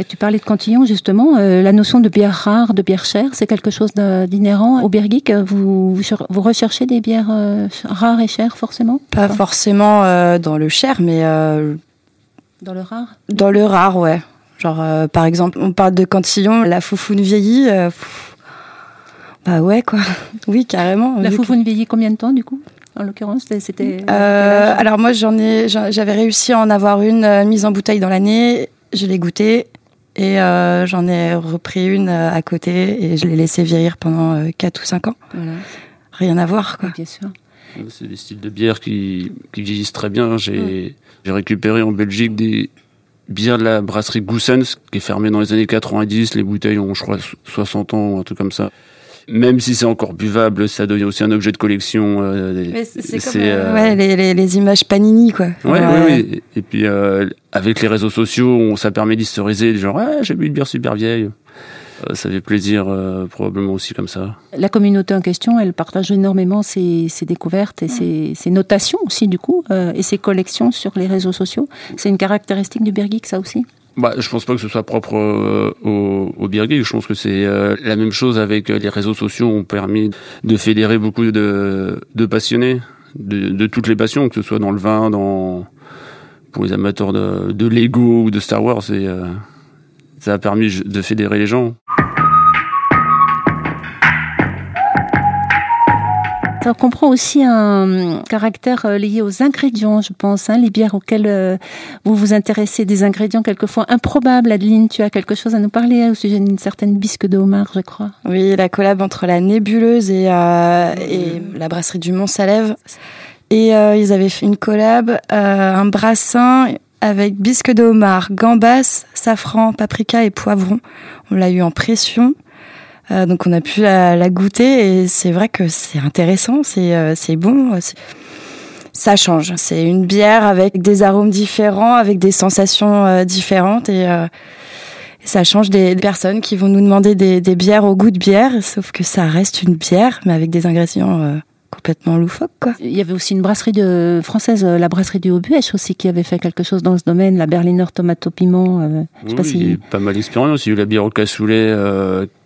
Et 0.00 0.04
tu 0.04 0.16
parlais 0.16 0.38
de 0.38 0.42
cantillon, 0.44 0.86
justement. 0.86 1.36
euh, 1.36 1.62
la 1.62 1.72
notion 1.72 2.00
de 2.00 2.08
bière 2.08 2.32
rare, 2.34 2.72
de 2.72 2.80
bière 2.80 3.04
chère, 3.04 3.28
c'est 3.32 3.46
quelque 3.46 3.70
chose 3.70 3.90
d'inhérent 3.92 4.80
au 4.82 4.88
beer 4.88 5.04
geek. 5.10 5.30
Vous, 5.30 5.94
vous, 5.94 6.02
cher- 6.02 6.26
vous 6.30 6.40
recherchez 6.40 6.86
des 6.86 7.02
bières 7.02 7.28
euh, 7.30 7.68
rares 7.84 8.18
et 8.20 8.26
chères, 8.26 8.56
forcément? 8.56 8.98
Pas 9.10 9.28
forcément 9.28 10.02
euh, 10.04 10.38
dans 10.38 10.56
le 10.56 10.70
cher, 10.70 10.96
mais 11.02 11.20
Dans 12.62 12.72
le 12.74 12.80
rare? 12.80 13.08
dans 13.28 13.50
le 13.50 13.64
rare, 13.64 13.98
ouais. 13.98 14.22
Genre 14.58 14.82
par 15.08 15.24
exemple, 15.26 15.58
on 15.60 15.72
parle 15.72 15.94
de 15.94 16.04
cantillon, 16.06 16.62
la 16.62 16.80
foufoune 16.80 17.20
vieillie. 17.20 17.66
pff, 17.66 18.36
bah 19.46 19.60
ouais 19.60 19.82
quoi. 19.82 19.98
Oui 20.48 20.64
carrément. 20.66 21.16
La 21.20 21.28
Vu 21.30 21.36
que- 21.36 21.42
foufoune 21.42 21.62
vieillit 21.62 21.86
combien 21.86 22.10
de 22.10 22.16
temps, 22.16 22.32
du 22.32 22.44
coup 22.44 22.60
En 22.98 23.02
l'occurrence, 23.04 23.44
c'était-. 23.58 24.04
Euh, 24.10 24.74
alors 24.78 24.98
moi 24.98 25.12
j'en 25.12 25.36
ai, 25.38 25.66
j'avais 25.68 26.12
réussi 26.12 26.52
à 26.54 26.58
en 26.58 26.68
avoir 26.70 27.00
une 27.02 27.24
euh, 27.24 27.44
mise 27.44 27.64
en 27.66 27.70
bouteille 27.70 28.00
dans 28.00 28.08
l'année. 28.10 28.68
Je 28.92 29.06
l'ai 29.06 29.18
goûtée 29.18 29.66
et 30.16 30.40
euh, 30.40 30.86
j'en 30.86 31.06
ai 31.06 31.34
repris 31.34 31.86
une 31.86 32.08
euh, 32.08 32.30
à 32.30 32.42
côté 32.42 33.04
et 33.04 33.16
je 33.16 33.26
l'ai 33.26 33.36
laissé 33.36 33.62
vieillir 33.62 33.96
pendant 33.96 34.34
euh, 34.34 34.50
4 34.56 34.80
ou 34.82 34.84
5 34.84 35.06
ans. 35.08 35.16
Voilà, 35.34 35.52
Rien 36.12 36.36
à 36.38 36.46
voir 36.46 36.78
quoi. 36.78 36.90
bien 36.94 37.04
sûr. 37.04 37.28
C'est 37.88 38.08
des 38.08 38.16
styles 38.16 38.40
de 38.40 38.48
bière 38.50 38.80
qui, 38.80 39.32
qui 39.52 39.62
vieillissent 39.62 39.92
très 39.92 40.10
bien. 40.10 40.36
J'ai 40.38 40.96
j'ai 41.24 41.32
récupéré 41.32 41.82
en 41.82 41.92
Belgique 41.92 42.34
des 42.34 42.70
bières 43.28 43.58
de 43.58 43.62
la 43.62 43.80
brasserie 43.80 44.22
Goossens, 44.22 44.76
qui 44.90 44.98
est 44.98 45.00
fermée 45.00 45.30
dans 45.30 45.38
les 45.40 45.52
années 45.52 45.66
90. 45.66 46.34
Les 46.34 46.42
bouteilles 46.42 46.78
ont, 46.80 46.94
je 46.94 47.02
crois, 47.02 47.18
so- 47.20 47.36
60 47.44 47.94
ans, 47.94 48.18
un 48.18 48.22
truc 48.24 48.38
comme 48.38 48.50
ça. 48.52 48.70
Même 49.30 49.60
si 49.60 49.76
c'est 49.76 49.84
encore 49.84 50.12
buvable, 50.12 50.68
ça 50.68 50.86
devient 50.86 51.04
aussi 51.04 51.22
un 51.22 51.30
objet 51.30 51.52
de 51.52 51.56
collection. 51.56 52.18
euh, 52.20 52.82
c'est 52.84 53.36
euh, 53.36 53.70
euh, 53.70 53.74
ouais, 53.74 53.94
les, 53.94 54.16
les, 54.16 54.34
les 54.34 54.56
images 54.56 54.84
Panini 54.84 55.30
quoi. 55.32 55.46
Ouais, 55.64 55.80
ouais, 55.80 56.04
ouais. 56.04 56.42
Et 56.56 56.62
puis, 56.62 56.84
euh, 56.84 57.28
avec 57.52 57.80
les 57.80 57.88
réseaux 57.88 58.10
sociaux, 58.10 58.48
on, 58.48 58.74
ça 58.76 58.90
permet 58.90 59.14
d'historiser, 59.14 59.76
genre, 59.76 59.98
ah, 59.98 60.22
j'ai 60.22 60.34
bu 60.34 60.46
une 60.46 60.52
bière 60.52 60.66
super 60.66 60.94
vieille. 60.96 61.30
Ça 62.14 62.30
fait 62.30 62.40
plaisir, 62.40 62.86
euh, 62.88 63.26
probablement 63.26 63.74
aussi 63.74 63.92
comme 63.92 64.08
ça. 64.08 64.34
La 64.56 64.70
communauté 64.70 65.14
en 65.14 65.20
question, 65.20 65.60
elle 65.60 65.74
partage 65.74 66.10
énormément 66.10 66.62
ses, 66.62 67.08
ses 67.10 67.26
découvertes 67.26 67.82
et 67.82 67.88
ses, 67.88 68.32
ses 68.34 68.50
notations 68.50 68.98
aussi, 69.04 69.28
du 69.28 69.38
coup, 69.38 69.64
euh, 69.70 69.92
et 69.94 70.02
ses 70.02 70.16
collections 70.16 70.70
sur 70.70 70.92
les 70.96 71.06
réseaux 71.06 71.32
sociaux. 71.32 71.68
C'est 71.98 72.08
une 72.08 72.16
caractéristique 72.16 72.82
du 72.82 72.90
beer 72.90 73.06
geek, 73.10 73.26
ça 73.26 73.38
aussi? 73.38 73.66
Bah, 74.00 74.14
je 74.18 74.28
pense 74.28 74.44
pas 74.44 74.54
que 74.54 74.60
ce 74.60 74.68
soit 74.68 74.82
propre 74.82 75.16
euh, 75.16 75.72
au, 75.82 76.34
au 76.36 76.50
geek. 76.50 76.82
Je 76.82 76.90
pense 76.90 77.06
que 77.06 77.14
c'est 77.14 77.44
euh, 77.44 77.76
la 77.82 77.96
même 77.96 78.12
chose 78.12 78.38
avec 78.38 78.70
euh, 78.70 78.78
les 78.78 78.88
réseaux 78.88 79.14
sociaux 79.14 79.48
ont 79.48 79.64
permis 79.64 80.10
de 80.44 80.56
fédérer 80.56 80.98
beaucoup 80.98 81.30
de, 81.30 82.00
de 82.14 82.26
passionnés 82.26 82.80
de, 83.14 83.50
de, 83.50 83.66
toutes 83.66 83.88
les 83.88 83.96
passions, 83.96 84.28
que 84.28 84.36
ce 84.36 84.42
soit 84.42 84.58
dans 84.58 84.70
le 84.70 84.78
vin, 84.78 85.10
dans 85.10 85.66
pour 86.52 86.64
les 86.64 86.72
amateurs 86.72 87.12
de, 87.12 87.52
de 87.52 87.66
Lego 87.66 88.24
ou 88.24 88.30
de 88.30 88.40
Star 88.40 88.62
Wars. 88.62 88.90
Et, 88.90 89.06
ça 90.20 90.34
a 90.34 90.38
permis 90.38 90.82
de 90.84 91.02
fédérer 91.02 91.38
les 91.38 91.46
gens. 91.46 91.74
Ça 96.62 96.74
comprend 96.74 97.08
aussi 97.08 97.42
un 97.42 98.22
caractère 98.28 98.84
euh, 98.84 98.98
lié 98.98 99.22
aux 99.22 99.42
ingrédients, 99.42 100.02
je 100.02 100.12
pense, 100.12 100.50
hein, 100.50 100.58
les 100.58 100.68
bières 100.68 100.94
auxquelles 100.94 101.26
euh, 101.26 101.56
vous 102.04 102.14
vous 102.14 102.34
intéressez, 102.34 102.84
des 102.84 103.02
ingrédients 103.02 103.42
quelquefois 103.42 103.86
improbables. 103.88 104.52
Adeline, 104.52 104.90
tu 104.90 105.02
as 105.02 105.08
quelque 105.08 105.34
chose 105.34 105.54
à 105.54 105.58
nous 105.58 105.70
parler 105.70 106.02
hein, 106.02 106.10
au 106.10 106.14
sujet 106.14 106.38
d'une 106.38 106.58
certaine 106.58 106.98
bisque 106.98 107.26
de 107.26 107.38
homard, 107.38 107.70
je 107.74 107.80
crois. 107.80 108.10
Oui, 108.26 108.54
la 108.56 108.68
collab 108.68 109.00
entre 109.00 109.26
la 109.26 109.40
nébuleuse 109.40 110.10
et, 110.10 110.30
euh, 110.30 110.94
et 110.96 111.42
la 111.56 111.68
brasserie 111.68 111.98
du 111.98 112.12
Mont-Salève. 112.12 112.76
Et 113.48 113.70
ils 113.70 114.12
avaient 114.12 114.28
fait 114.28 114.46
une 114.46 114.56
collab, 114.56 115.18
un 115.28 115.84
brassin 115.86 116.68
avec 117.00 117.34
bisque 117.34 117.72
de 117.72 117.82
homard, 117.82 118.28
gambas, 118.30 119.06
safran, 119.12 119.72
paprika 119.72 120.22
et 120.22 120.30
poivron. 120.30 120.78
On 121.32 121.34
l'a 121.34 121.50
eu 121.50 121.60
en 121.60 121.72
pression. 121.72 122.34
Euh, 123.10 123.26
donc 123.26 123.46
on 123.46 123.52
a 123.52 123.60
pu 123.60 123.82
la, 123.82 124.30
goûter 124.30 125.02
et 125.02 125.08
c'est 125.08 125.32
vrai 125.32 125.48
que 125.48 125.68
c'est 125.68 125.98
intéressant, 125.98 126.62
c'est 126.62 126.94
euh, 126.94 127.14
c'est 127.16 127.36
bon. 127.36 127.78
Ça 128.92 129.16
change. 129.16 129.54
C'est 129.56 129.84
une 129.84 130.04
bière 130.04 130.44
avec 130.44 130.80
des 130.82 131.02
arômes 131.02 131.30
différents, 131.30 131.94
avec 131.94 132.18
des 132.18 132.32
sensations 132.32 133.06
euh, 133.06 133.24
différentes 133.24 133.88
et 133.88 134.06
ça 135.22 135.44
change 135.44 135.70
des 135.70 135.96
personnes 135.96 136.40
qui 136.40 136.56
vont 136.56 136.68
nous 136.68 136.80
demander 136.80 137.14
des, 137.14 137.40
des, 137.40 137.54
bières 137.54 137.84
au 137.84 137.94
goût 137.94 138.10
de 138.10 138.18
bière, 138.18 138.52
sauf 138.62 138.90
que 138.90 139.04
ça 139.04 139.26
reste 139.26 139.62
une 139.62 139.74
bière, 139.74 140.18
mais 140.24 140.32
avec 140.32 140.48
des 140.48 140.66
ingrédients 140.66 141.40
complètement 141.70 142.16
loufoques. 142.16 142.50
Quoi. 142.58 142.72
Il 142.80 142.90
y 142.90 143.02
avait 143.02 143.12
aussi 143.12 143.34
une 143.34 143.42
brasserie 143.42 143.72
de, 143.72 144.20
française, 144.24 144.64
la 144.64 144.88
brasserie 144.88 145.20
du 145.20 145.30
Haubuech 145.30 145.74
aussi, 145.74 145.94
qui 145.94 146.08
avait 146.08 146.22
fait 146.22 146.38
quelque 146.38 146.62
chose 146.62 146.82
dans 146.82 146.96
ce 146.96 147.04
domaine, 147.04 147.36
la 147.36 147.46
Berliner 147.46 147.84
Tomato 147.94 148.30
Piment. 148.30 149.06
je 149.24 149.28
sais 149.28 149.34
pas 149.34 149.44
si... 149.44 149.78
pas 149.90 149.98
mal 149.98 150.14
d'expérience. 150.14 150.64
Il 150.64 150.70
y 150.70 150.72
a 150.72 150.74
eu 150.74 150.78
la 150.78 150.86
bière 150.86 151.04
au 151.04 151.10
cassoulet 151.10 151.70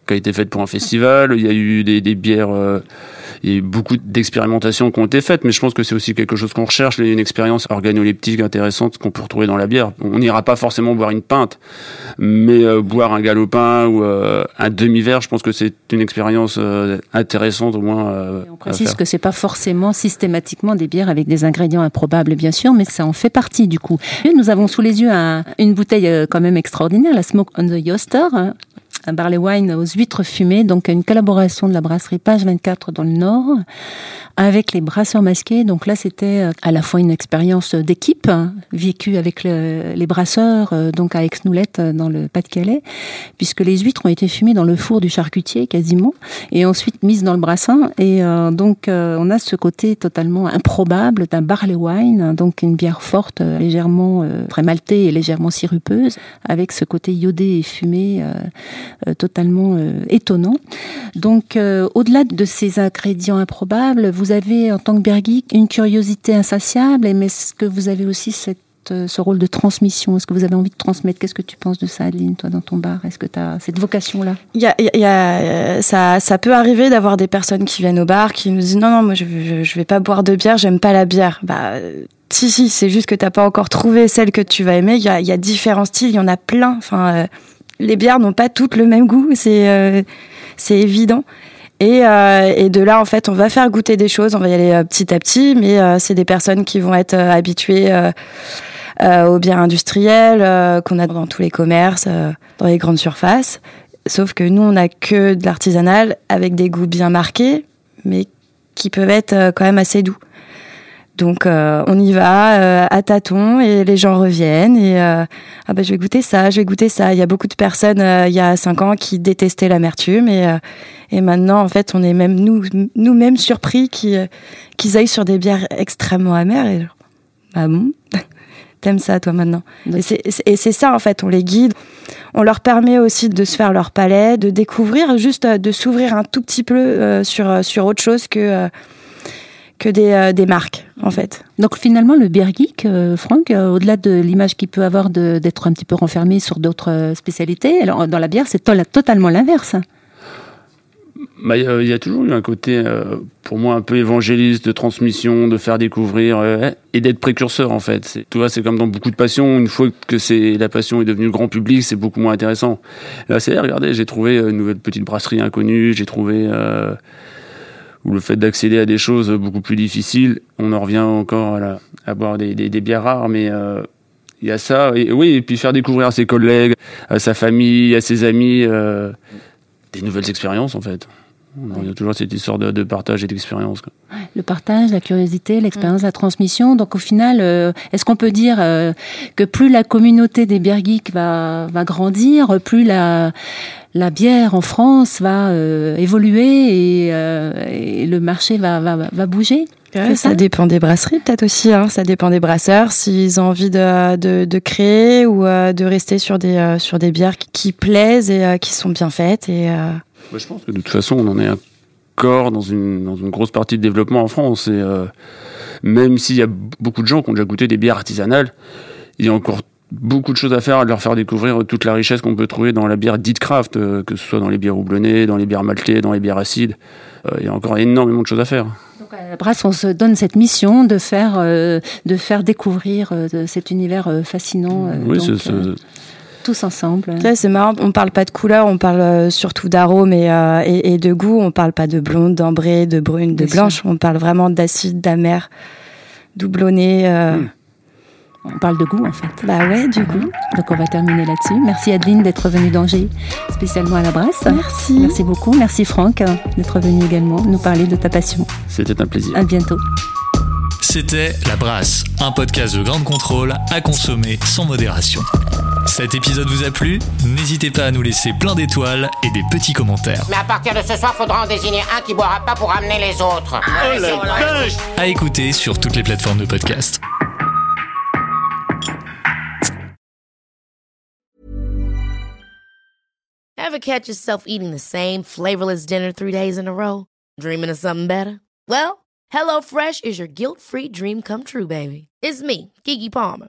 qui 0.06 0.14
a 0.14 0.16
été 0.16 0.32
faite 0.32 0.50
pour 0.50 0.62
un 0.62 0.66
festival. 0.66 1.34
Il 1.36 1.44
y 1.44 1.48
a 1.48 1.52
eu 1.52 1.84
des, 1.84 2.00
des 2.00 2.14
bières, 2.14 2.50
euh, 2.50 2.80
il 3.42 3.50
y 3.50 3.54
a 3.54 3.56
eu 3.56 3.62
beaucoup 3.62 3.96
d'expérimentations 3.96 4.90
qui 4.90 5.00
ont 5.00 5.06
été 5.06 5.20
faites, 5.20 5.44
mais 5.44 5.52
je 5.52 5.60
pense 5.60 5.74
que 5.74 5.82
c'est 5.82 5.94
aussi 5.94 6.14
quelque 6.14 6.36
chose 6.36 6.52
qu'on 6.52 6.64
recherche, 6.64 6.98
une 6.98 7.18
expérience 7.18 7.66
organoleptique 7.70 8.40
intéressante 8.40 8.98
qu'on 8.98 9.10
peut 9.10 9.22
retrouver 9.22 9.46
dans 9.46 9.56
la 9.56 9.66
bière. 9.66 9.92
On 10.00 10.18
n'ira 10.18 10.42
pas 10.42 10.56
forcément 10.56 10.94
boire 10.94 11.10
une 11.10 11.22
pinte, 11.22 11.58
mais 12.18 12.64
euh, 12.64 12.82
boire 12.82 13.12
un 13.12 13.20
galopin 13.20 13.86
ou 13.86 14.02
euh, 14.02 14.44
un 14.58 14.70
demi-verre, 14.70 15.20
je 15.20 15.28
pense 15.28 15.42
que 15.42 15.52
c'est 15.52 15.74
une 15.92 16.00
expérience 16.00 16.58
intéressante 17.12 17.74
au 17.76 17.80
moins. 17.80 18.44
on 18.50 18.56
précise 18.56 18.94
que 18.94 19.04
c'est 19.04 19.18
pas 19.18 19.32
forcément 19.32 19.92
systématiquement 19.92 20.74
des 20.74 20.88
bières 20.88 21.08
avec 21.08 21.26
des 21.26 21.44
ingrédients 21.44 21.82
improbables, 21.82 22.34
bien 22.34 22.52
sûr, 22.52 22.72
mais 22.72 22.84
ça 22.84 23.06
en 23.06 23.12
fait 23.12 23.30
partie 23.30 23.68
du 23.68 23.78
coup. 23.78 23.98
nous 24.36 24.50
avons 24.50 24.66
sous 24.68 24.82
les 24.82 25.00
yeux 25.00 25.10
un, 25.10 25.44
une 25.58 25.74
bouteille 25.74 26.26
quand 26.28 26.40
même 26.40 26.56
extraordinaire, 26.56 27.14
la 27.14 27.22
Smoke 27.22 27.52
on 27.56 27.68
the 27.68 27.84
Yoster, 27.84 28.26
hein, 28.32 28.54
un 29.06 29.12
barley 29.12 29.36
wine 29.36 29.72
aux 29.72 29.86
huîtres 29.86 30.22
fumées, 30.22 30.64
donc 30.64 30.88
une 30.88 31.04
collaboration 31.04 31.68
de 31.68 31.72
la 31.72 31.80
brasserie 31.80 32.18
Page 32.18 32.44
24 32.44 32.92
dans 32.92 33.04
le 33.04 33.10
Nord 33.10 33.58
avec 34.36 34.72
les 34.72 34.80
brasseurs 34.80 35.22
masqués. 35.22 35.64
Donc 35.64 35.86
là, 35.86 35.96
c'était 35.96 36.42
euh, 36.42 36.52
à 36.62 36.72
la 36.72 36.82
fois 36.82 37.00
une 37.00 37.10
expérience 37.10 37.74
d'équipe 37.74 38.28
hein, 38.28 38.52
vécue 38.72 39.16
avec 39.16 39.44
les 39.44 40.06
brasseurs, 40.06 40.70
euh, 40.72 40.90
donc 40.90 41.14
à 41.14 41.24
Aix-Noulette 41.24 41.78
euh, 41.78 41.92
dans 41.92 42.08
le 42.08 42.28
Pas-de-Calais, 42.28 42.82
puisque 43.38 43.60
les 43.60 43.78
huîtres 43.78 44.06
ont 44.06 44.08
été 44.08 44.28
fumées 44.28 44.54
dans 44.54 44.64
le 44.64 44.76
four 44.76 45.00
du 45.00 45.08
charcutier 45.08 45.66
quasiment, 45.66 46.14
et 46.50 46.66
ensuite 46.66 47.02
mises 47.02 47.22
dans 47.22 47.34
le 47.34 47.40
brassin. 47.40 47.90
Et 47.98 48.22
donc 48.52 48.84
on 48.88 49.30
a 49.30 49.38
ce 49.38 49.56
côté 49.56 49.96
totalement 49.96 50.46
improbable 50.46 51.26
d'un 51.30 51.42
barley 51.42 51.74
wine, 51.74 52.34
donc 52.34 52.62
une 52.62 52.76
bière 52.76 53.02
forte, 53.02 53.40
légèrement 53.40 54.26
très 54.48 54.62
maltée 54.62 55.06
et 55.06 55.10
légèrement 55.10 55.50
sirupeuse, 55.50 56.16
avec 56.44 56.72
ce 56.72 56.84
côté 56.84 57.12
iodé 57.12 57.58
et 57.58 57.62
fumé 57.62 58.24
totalement 59.18 59.76
étonnant. 60.08 60.56
Donc 61.14 61.58
au-delà 61.94 62.24
de 62.24 62.44
ces 62.44 62.78
ingrédients 62.78 63.36
improbables, 63.36 64.10
vous 64.10 64.32
avez, 64.32 64.72
en 64.72 64.78
tant 64.78 64.96
que 64.96 65.00
Bergeek, 65.00 65.52
une 65.52 65.68
curiosité 65.68 66.34
insatiable, 66.34 67.08
mais 67.14 67.26
est-ce 67.26 67.54
que 67.54 67.66
vous 67.66 67.88
avez 67.88 68.06
aussi 68.06 68.32
euh, 68.90 69.08
ce 69.08 69.20
rôle 69.20 69.38
de 69.38 69.46
transmission? 69.46 70.16
Est-ce 70.16 70.26
que 70.26 70.34
vous 70.34 70.44
avez 70.44 70.54
envie 70.54 70.70
de 70.70 70.76
transmettre? 70.76 71.18
Qu'est-ce 71.18 71.34
que 71.34 71.42
tu 71.42 71.56
penses 71.56 71.78
de 71.78 71.86
ça, 71.86 72.04
Adeline, 72.04 72.36
toi, 72.36 72.50
dans 72.50 72.60
ton 72.60 72.76
bar? 72.76 73.04
Est-ce 73.04 73.18
que 73.18 73.26
tu 73.26 73.38
as 73.38 73.58
cette 73.60 73.78
vocation-là? 73.78 74.36
Euh, 74.56 75.82
ça, 75.82 76.20
ça 76.20 76.38
peut 76.38 76.54
arriver 76.54 76.90
d'avoir 76.90 77.16
des 77.16 77.26
personnes 77.26 77.64
qui 77.64 77.82
viennent 77.82 78.00
au 78.00 78.04
bar, 78.04 78.32
qui 78.32 78.50
nous 78.50 78.60
disent 78.60 78.76
non, 78.76 78.90
non, 78.90 79.02
moi 79.02 79.14
je, 79.14 79.24
je, 79.62 79.74
vais 79.74 79.84
pas 79.84 80.00
boire 80.00 80.22
de 80.22 80.36
bière, 80.36 80.58
j'aime 80.58 80.80
pas 80.80 80.92
la 80.92 81.04
bière. 81.04 81.40
Bah, 81.42 81.74
si, 82.30 82.50
si, 82.50 82.68
c'est 82.68 82.90
juste 82.90 83.06
que 83.06 83.14
t'as 83.14 83.30
pas 83.30 83.46
encore 83.46 83.68
trouvé 83.68 84.08
celle 84.08 84.32
que 84.32 84.40
tu 84.40 84.64
vas 84.64 84.74
aimer. 84.74 84.96
Il 84.96 85.02
y 85.02 85.08
a, 85.08 85.36
différents 85.36 85.84
styles, 85.84 86.10
il 86.10 86.16
y 86.16 86.18
en 86.18 86.28
a 86.28 86.36
plein. 86.36 86.74
Enfin, 86.76 87.14
euh, 87.14 87.26
les 87.80 87.96
bières 87.96 88.18
n'ont 88.18 88.32
pas 88.32 88.48
toutes 88.48 88.76
le 88.76 88.86
même 88.86 89.06
goût, 89.06 89.30
c'est 89.34 90.04
c'est 90.56 90.78
évident. 90.78 91.24
Et, 91.80 92.06
euh, 92.06 92.52
et, 92.56 92.70
de 92.70 92.80
là, 92.80 93.00
en 93.00 93.04
fait, 93.04 93.28
on 93.28 93.32
va 93.32 93.50
faire 93.50 93.68
goûter 93.68 93.96
des 93.96 94.08
choses, 94.08 94.34
on 94.34 94.38
va 94.38 94.48
y 94.48 94.54
aller 94.54 94.70
euh, 94.70 94.84
petit 94.84 95.12
à 95.12 95.18
petit, 95.18 95.54
mais 95.54 95.80
euh, 95.80 95.98
c'est 95.98 96.14
des 96.14 96.24
personnes 96.24 96.64
qui 96.64 96.80
vont 96.80 96.94
être 96.94 97.14
habituées 97.14 97.92
aux 99.00 99.38
bières 99.40 99.58
industrielles 99.58 100.82
qu'on 100.82 100.98
a 101.00 101.06
dans 101.06 101.26
tous 101.26 101.42
les 101.42 101.50
commerces, 101.50 102.06
dans 102.58 102.66
les 102.66 102.78
grandes 102.78 102.98
surfaces. 102.98 103.60
Sauf 104.06 104.34
que 104.34 104.44
nous, 104.44 104.62
on 104.62 104.72
n'a 104.72 104.88
que 104.88 105.34
de 105.34 105.44
l'artisanal 105.44 106.16
avec 106.28 106.54
des 106.54 106.70
goûts 106.70 106.86
bien 106.86 107.10
marqués, 107.10 107.64
mais 108.04 108.26
qui 108.76 108.90
peuvent 108.90 109.10
être 109.10 109.50
quand 109.56 109.64
même 109.64 109.78
assez 109.78 110.02
doux. 110.02 110.16
Donc 111.16 111.46
euh, 111.46 111.84
on 111.86 111.98
y 111.98 112.12
va 112.12 112.54
euh, 112.54 112.86
à 112.90 113.02
tâtons 113.02 113.60
et 113.60 113.84
les 113.84 113.96
gens 113.96 114.18
reviennent 114.18 114.76
et 114.76 115.00
euh, 115.00 115.24
ah 115.66 115.72
bah 115.72 115.84
je 115.84 115.90
vais 115.90 115.98
goûter 115.98 116.22
ça, 116.22 116.50
je 116.50 116.56
vais 116.60 116.64
goûter 116.64 116.88
ça. 116.88 117.12
Il 117.12 117.18
y 117.18 117.22
a 117.22 117.26
beaucoup 117.26 117.46
de 117.46 117.54
personnes 117.54 118.02
il 118.26 118.32
y 118.32 118.40
a 118.40 118.56
cinq 118.56 118.82
ans 118.82 118.96
qui 118.96 119.20
détestaient 119.20 119.68
l'amertume 119.68 120.28
et 120.28 120.58
et 121.12 121.20
maintenant 121.20 121.60
en 121.60 121.68
fait 121.68 121.92
on 121.94 122.02
est 122.02 122.14
même 122.14 122.34
nous 122.34 122.64
nous-mêmes 122.96 123.36
surpris 123.36 123.88
qu'ils 123.88 124.28
qu'ils 124.76 124.96
aillent 124.96 125.06
sur 125.06 125.24
des 125.24 125.38
bières 125.38 125.66
extrêmement 125.70 126.34
amères 126.34 126.66
et 126.66 126.88
bah 127.54 127.68
bon 127.68 127.92
t'aimes 128.80 128.98
ça 128.98 129.20
toi 129.20 129.32
maintenant 129.32 129.62
et 129.94 130.02
c'est 130.56 130.72
ça 130.72 130.94
en 130.94 130.98
fait 130.98 131.22
on 131.22 131.28
les 131.28 131.44
guide 131.44 131.74
on 132.34 132.42
leur 132.42 132.58
permet 132.58 132.98
aussi 132.98 133.28
de 133.28 133.44
se 133.44 133.54
faire 133.54 133.72
leur 133.72 133.92
palais 133.92 134.36
de 134.36 134.50
découvrir 134.50 135.16
juste 135.16 135.46
de 135.46 135.70
s'ouvrir 135.70 136.16
un 136.16 136.24
tout 136.24 136.42
petit 136.42 136.64
peu 136.64 137.22
sur 137.22 137.64
sur 137.64 137.86
autre 137.86 138.02
chose 138.02 138.26
que 138.26 138.68
que 139.78 139.88
des, 139.88 140.10
euh, 140.12 140.32
des 140.32 140.46
marques, 140.46 140.86
en 141.02 141.10
fait. 141.10 141.44
Donc 141.58 141.76
finalement, 141.76 142.14
le 142.14 142.28
beer 142.28 142.46
geek, 142.54 142.86
euh, 142.86 143.16
Franck, 143.16 143.50
euh, 143.50 143.70
au-delà 143.70 143.96
de 143.96 144.20
l'image 144.20 144.56
qu'il 144.56 144.68
peut 144.68 144.82
avoir 144.82 145.10
d'être 145.10 145.66
un 145.66 145.72
petit 145.72 145.84
peu 145.84 145.94
renfermé 145.94 146.40
sur 146.40 146.58
d'autres 146.58 147.12
spécialités, 147.16 147.80
alors 147.82 148.06
dans 148.08 148.18
la 148.18 148.28
bière, 148.28 148.46
c'est 148.46 148.64
totalement 148.92 149.28
l'inverse. 149.28 149.76
Bah, 151.44 151.56
il 151.58 151.86
y 151.86 151.92
a 151.92 151.98
toujours 151.98 152.24
eu 152.24 152.32
un 152.32 152.40
côté, 152.40 152.82
pour 153.42 153.58
moi, 153.58 153.74
un 153.74 153.82
peu 153.82 153.96
évangéliste, 153.96 154.66
de 154.66 154.72
transmission, 154.72 155.46
de 155.46 155.58
faire 155.58 155.76
découvrir 155.76 156.42
et 156.94 157.00
d'être 157.00 157.18
précurseur 157.18 157.70
en 157.70 157.80
fait. 157.80 158.18
Tu 158.30 158.38
vois, 158.38 158.48
c'est 158.48 158.62
comme 158.62 158.78
dans 158.78 158.86
beaucoup 158.86 159.10
de 159.10 159.16
passions. 159.16 159.58
Une 159.58 159.68
fois 159.68 159.88
que 160.06 160.16
c'est 160.16 160.54
la 160.54 160.70
passion 160.70 161.02
est 161.02 161.04
devenue 161.04 161.30
grand 161.30 161.48
public, 161.48 161.82
c'est 161.82 161.96
beaucoup 161.96 162.20
moins 162.20 162.32
intéressant. 162.32 162.80
Là, 163.28 163.40
c'est 163.40 163.58
regardez, 163.58 163.92
j'ai 163.92 164.06
trouvé 164.06 164.38
une 164.38 164.56
nouvelle 164.56 164.78
petite 164.78 165.04
brasserie 165.04 165.40
inconnue, 165.40 165.92
j'ai 165.92 166.06
trouvé 166.06 166.48
ou 168.04 168.12
le 168.12 168.20
fait 168.20 168.36
d'accéder 168.36 168.78
à 168.78 168.86
des 168.86 168.98
choses 168.98 169.30
beaucoup 169.30 169.60
plus 169.60 169.76
difficiles, 169.76 170.40
on 170.58 170.72
en 170.72 170.80
revient 170.80 170.98
encore 170.98 171.56
à, 171.56 171.80
à 172.06 172.14
boire 172.14 172.38
des, 172.38 172.54
des, 172.54 172.68
des, 172.68 172.80
bières 172.80 173.02
rares, 173.02 173.28
mais 173.28 173.48
euh, 173.50 173.82
il 174.42 174.48
y 174.48 174.52
a 174.52 174.58
ça. 174.58 174.92
Et, 174.94 175.10
oui, 175.10 175.30
et 175.30 175.42
puis 175.42 175.56
faire 175.56 175.72
découvrir 175.72 176.08
à 176.08 176.10
ses 176.10 176.26
collègues, 176.26 176.74
à 177.08 177.18
sa 177.18 177.34
famille, 177.34 177.94
à 177.94 178.00
ses 178.00 178.24
amis, 178.24 178.62
euh, 178.64 179.12
des 179.92 180.02
nouvelles 180.02 180.28
expériences 180.28 180.74
en 180.74 180.80
fait. 180.80 181.08
Il 181.56 181.86
y 181.86 181.90
a 181.90 181.94
toujours 181.94 182.14
cette 182.14 182.32
histoire 182.32 182.58
de, 182.58 182.72
de 182.72 182.82
partage 182.82 183.22
et 183.22 183.26
d'expérience. 183.28 183.80
Le 184.34 184.42
partage, 184.42 184.90
la 184.90 185.00
curiosité, 185.00 185.60
l'expérience, 185.60 186.02
la 186.02 186.10
transmission. 186.10 186.74
Donc 186.74 186.96
au 186.96 186.98
final, 186.98 187.38
euh, 187.40 187.72
est-ce 187.92 188.04
qu'on 188.04 188.16
peut 188.16 188.32
dire 188.32 188.56
euh, 188.58 188.92
que 189.36 189.44
plus 189.44 189.68
la 189.68 189.84
communauté 189.84 190.46
des 190.46 190.58
bières 190.58 190.80
va, 191.12 191.68
va 191.72 191.84
grandir, 191.84 192.60
plus 192.60 192.82
la, 192.82 193.32
la 193.94 194.10
bière 194.10 194.54
en 194.54 194.60
France 194.60 195.20
va 195.20 195.48
euh, 195.48 195.96
évoluer 195.96 197.06
et, 197.06 197.08
et, 197.08 198.06
le 198.06 198.18
marché 198.18 198.58
va, 198.58 198.80
va, 198.80 199.08
va 199.12 199.26
bouger? 199.26 199.66
Ça, 199.92 200.16
ça, 200.16 200.34
dépend 200.34 200.66
des 200.66 200.80
brasseries 200.80 201.20
peut-être 201.20 201.44
aussi. 201.44 201.72
Hein. 201.72 201.88
Ça 201.88 202.02
dépend 202.02 202.28
des 202.28 202.40
brasseurs 202.40 202.90
s'ils 202.90 203.38
ont 203.38 203.44
envie 203.44 203.70
de, 203.70 204.16
de, 204.16 204.44
de 204.44 204.58
créer 204.58 205.24
ou 205.24 205.44
de 205.44 205.84
rester 205.84 206.18
sur 206.18 206.40
des 206.40 206.78
sur 206.80 206.98
des 206.98 207.12
bières 207.12 207.38
qui, 207.38 207.48
qui 207.52 207.72
plaisent 207.72 208.28
et 208.28 208.58
qui 208.60 208.72
sont 208.72 208.88
bien 208.88 209.08
faites 209.08 209.48
et 209.48 209.70
je 210.38 210.46
pense 210.46 210.64
que 210.64 210.70
de 210.70 210.76
toute 210.76 210.88
façon, 210.88 211.16
on 211.18 211.26
en 211.28 211.38
est 211.38 211.48
encore 212.16 212.50
dans 212.52 212.60
une, 212.60 213.04
dans 213.04 213.16
une 213.16 213.30
grosse 213.30 213.50
partie 213.50 213.76
de 213.76 213.82
développement 213.82 214.22
en 214.22 214.28
France. 214.28 214.68
Et 214.68 214.72
euh, 214.72 215.06
même 215.82 216.18
s'il 216.18 216.36
y 216.36 216.42
a 216.42 216.46
beaucoup 216.80 217.02
de 217.02 217.06
gens 217.06 217.22
qui 217.22 217.30
ont 217.30 217.34
déjà 217.34 217.44
goûté 217.44 217.68
des 217.68 217.76
bières 217.76 217.96
artisanales, 217.96 218.52
il 219.18 219.26
y 219.26 219.28
a 219.28 219.32
encore 219.32 219.60
beaucoup 219.92 220.32
de 220.32 220.36
choses 220.36 220.52
à 220.52 220.60
faire, 220.60 220.78
à 220.78 220.84
leur 220.84 221.00
faire 221.00 221.14
découvrir 221.14 221.60
toute 221.68 221.84
la 221.84 221.94
richesse 221.94 222.20
qu'on 222.20 222.34
peut 222.34 222.46
trouver 222.46 222.72
dans 222.72 222.86
la 222.86 222.96
bière 222.96 223.18
dite 223.18 223.38
craft, 223.38 223.76
euh, 223.76 224.02
que 224.02 224.16
ce 224.16 224.24
soit 224.26 224.40
dans 224.40 224.48
les 224.48 224.58
bières 224.58 224.76
houblonnées, 224.76 225.26
dans 225.26 225.36
les 225.36 225.46
bières 225.46 225.62
maltées, 225.62 226.00
dans 226.00 226.12
les 226.12 226.20
bières 226.20 226.38
acides. 226.38 226.76
Euh, 227.26 227.36
Il 227.40 227.46
y 227.46 227.48
a 227.48 227.54
encore 227.54 227.78
énormément 227.78 228.22
de 228.22 228.26
choses 228.26 228.40
à 228.40 228.44
faire. 228.44 228.64
Donc 228.98 229.12
à 229.12 229.28
la 229.30 229.36
Brasse, 229.36 229.64
on 229.64 229.72
se 229.72 229.86
donne 229.86 230.16
cette 230.16 230.34
mission 230.36 230.84
de 230.84 230.98
faire, 230.98 231.34
euh, 231.38 231.80
de 232.06 232.16
faire 232.16 232.42
découvrir 232.42 233.12
cet 233.46 233.70
univers 233.70 234.08
fascinant. 234.24 234.90
oui, 235.06 235.18
donc, 235.18 235.26
ce- 235.26 235.36
ce- 235.36 235.50
euh, 235.52 235.74
tous 236.44 236.62
ensemble. 236.62 237.10
Ouais, 237.24 237.34
c'est 237.34 237.48
marrant, 237.48 237.72
on 237.80 237.90
parle 237.90 238.12
pas 238.12 238.24
de 238.24 238.30
couleur, 238.30 238.66
on 238.66 238.78
parle 238.78 239.00
euh, 239.00 239.30
surtout 239.30 239.68
d'arômes 239.68 240.12
et, 240.12 240.30
euh, 240.30 240.62
et, 240.64 240.92
et 240.94 240.98
de 240.98 241.12
goût. 241.12 241.40
On 241.40 241.50
parle 241.50 241.72
pas 241.72 241.88
de 241.88 241.98
blonde, 241.98 242.36
d'ambrée, 242.36 242.86
de 242.86 243.00
brune, 243.00 243.34
de 243.34 243.44
Bien 243.46 243.54
blanche. 243.62 243.82
On 243.84 243.96
parle 243.96 244.18
vraiment 244.18 244.50
d'acide, 244.50 245.00
d'amer, 245.00 245.50
doublonné. 246.36 247.08
euh, 247.08 247.38
Mm. 247.38 248.50
On 248.56 248.58
parle 248.58 248.76
de 248.76 248.84
goût 248.84 249.06
en 249.06 249.12
fait. 249.12 249.46
Bah 249.46 249.66
ouais, 249.68 249.88
du 249.88 250.04
coup. 250.04 250.20
Donc 250.54 250.70
on 250.70 250.76
va 250.76 250.86
terminer 250.86 251.24
là-dessus. 251.24 251.58
Merci 251.64 251.92
Adeline 251.92 252.22
d'être 252.22 252.50
venue 252.50 252.68
d'Angers, 252.70 253.08
spécialement 253.50 253.96
à 253.96 254.02
la 254.02 254.10
Brasse. 254.10 254.44
Merci. 254.44 254.98
Merci 255.00 255.24
beaucoup. 255.24 255.54
Merci 255.54 255.86
Franck 255.86 256.20
euh, 256.20 256.26
d'être 256.58 256.78
venu 256.78 257.02
également 257.06 257.40
nous 257.40 257.56
parler 257.58 257.86
de 257.86 257.96
ta 257.96 258.10
passion. 258.10 258.46
C'était 258.68 259.00
un 259.00 259.06
plaisir. 259.06 259.34
À 259.34 259.44
bientôt. 259.44 259.78
C'était 260.82 261.32
La 261.48 261.56
Brasse, 261.56 262.04
un 262.20 262.32
podcast 262.32 262.76
de 262.76 262.82
grande 262.82 263.04
contrôle 263.04 263.54
à 263.70 263.80
consommer 263.80 264.38
sans 264.44 264.66
modération. 264.66 265.22
Cet 265.86 266.14
épisode 266.14 266.48
vous 266.48 266.64
a 266.64 266.70
plu 266.70 266.98
N'hésitez 267.24 267.70
pas 267.70 267.84
à 267.86 267.90
nous 267.90 268.02
laisser 268.02 268.32
plein 268.40 268.54
d'étoiles 268.54 269.10
et 269.22 269.30
des 269.30 269.42
petits 269.50 269.72
commentaires. 269.72 270.24
Mais 270.28 270.36
à 270.36 270.44
partir 270.44 270.74
de 270.74 270.80
ce 270.80 270.96
soir, 270.96 271.14
faudra 271.14 271.44
en 271.44 271.46
désigner 271.46 271.82
un 271.96 272.00
qui 272.00 272.14
boira 272.14 272.44
pas 272.44 272.54
pour 272.54 272.72
amener 272.74 272.98
les 272.98 273.20
autres. 273.20 273.60
Oh 273.66 273.98
la 274.00 274.16
vache 274.16 274.72
À 274.96 275.06
écouter 275.06 275.52
sur 275.52 275.78
toutes 275.78 275.96
les 275.96 276.02
plateformes 276.02 276.38
de 276.38 276.46
podcast. 276.46 277.00
Ever 283.56 283.78
catch 283.78 284.08
yourself 284.08 284.44
eating 284.46 284.70
the 284.72 284.78
same 284.78 285.22
flavorless 285.22 285.86
dinner 285.86 286.12
three 286.12 286.32
days 286.32 286.58
in 286.58 286.68
a 286.68 286.72
row? 286.74 287.06
Dreaming 287.40 287.70
of 287.70 287.78
something 287.78 288.06
better? 288.06 288.40
Well, 288.68 289.04
HelloFresh 289.32 290.04
is 290.04 290.18
your 290.18 290.28
guilt-free 290.28 290.88
dream 290.88 291.22
come 291.22 291.44
true, 291.44 291.66
baby. 291.66 292.08
It's 292.22 292.42
me, 292.42 292.72
Kiki 292.84 293.10
Palmer. 293.10 293.48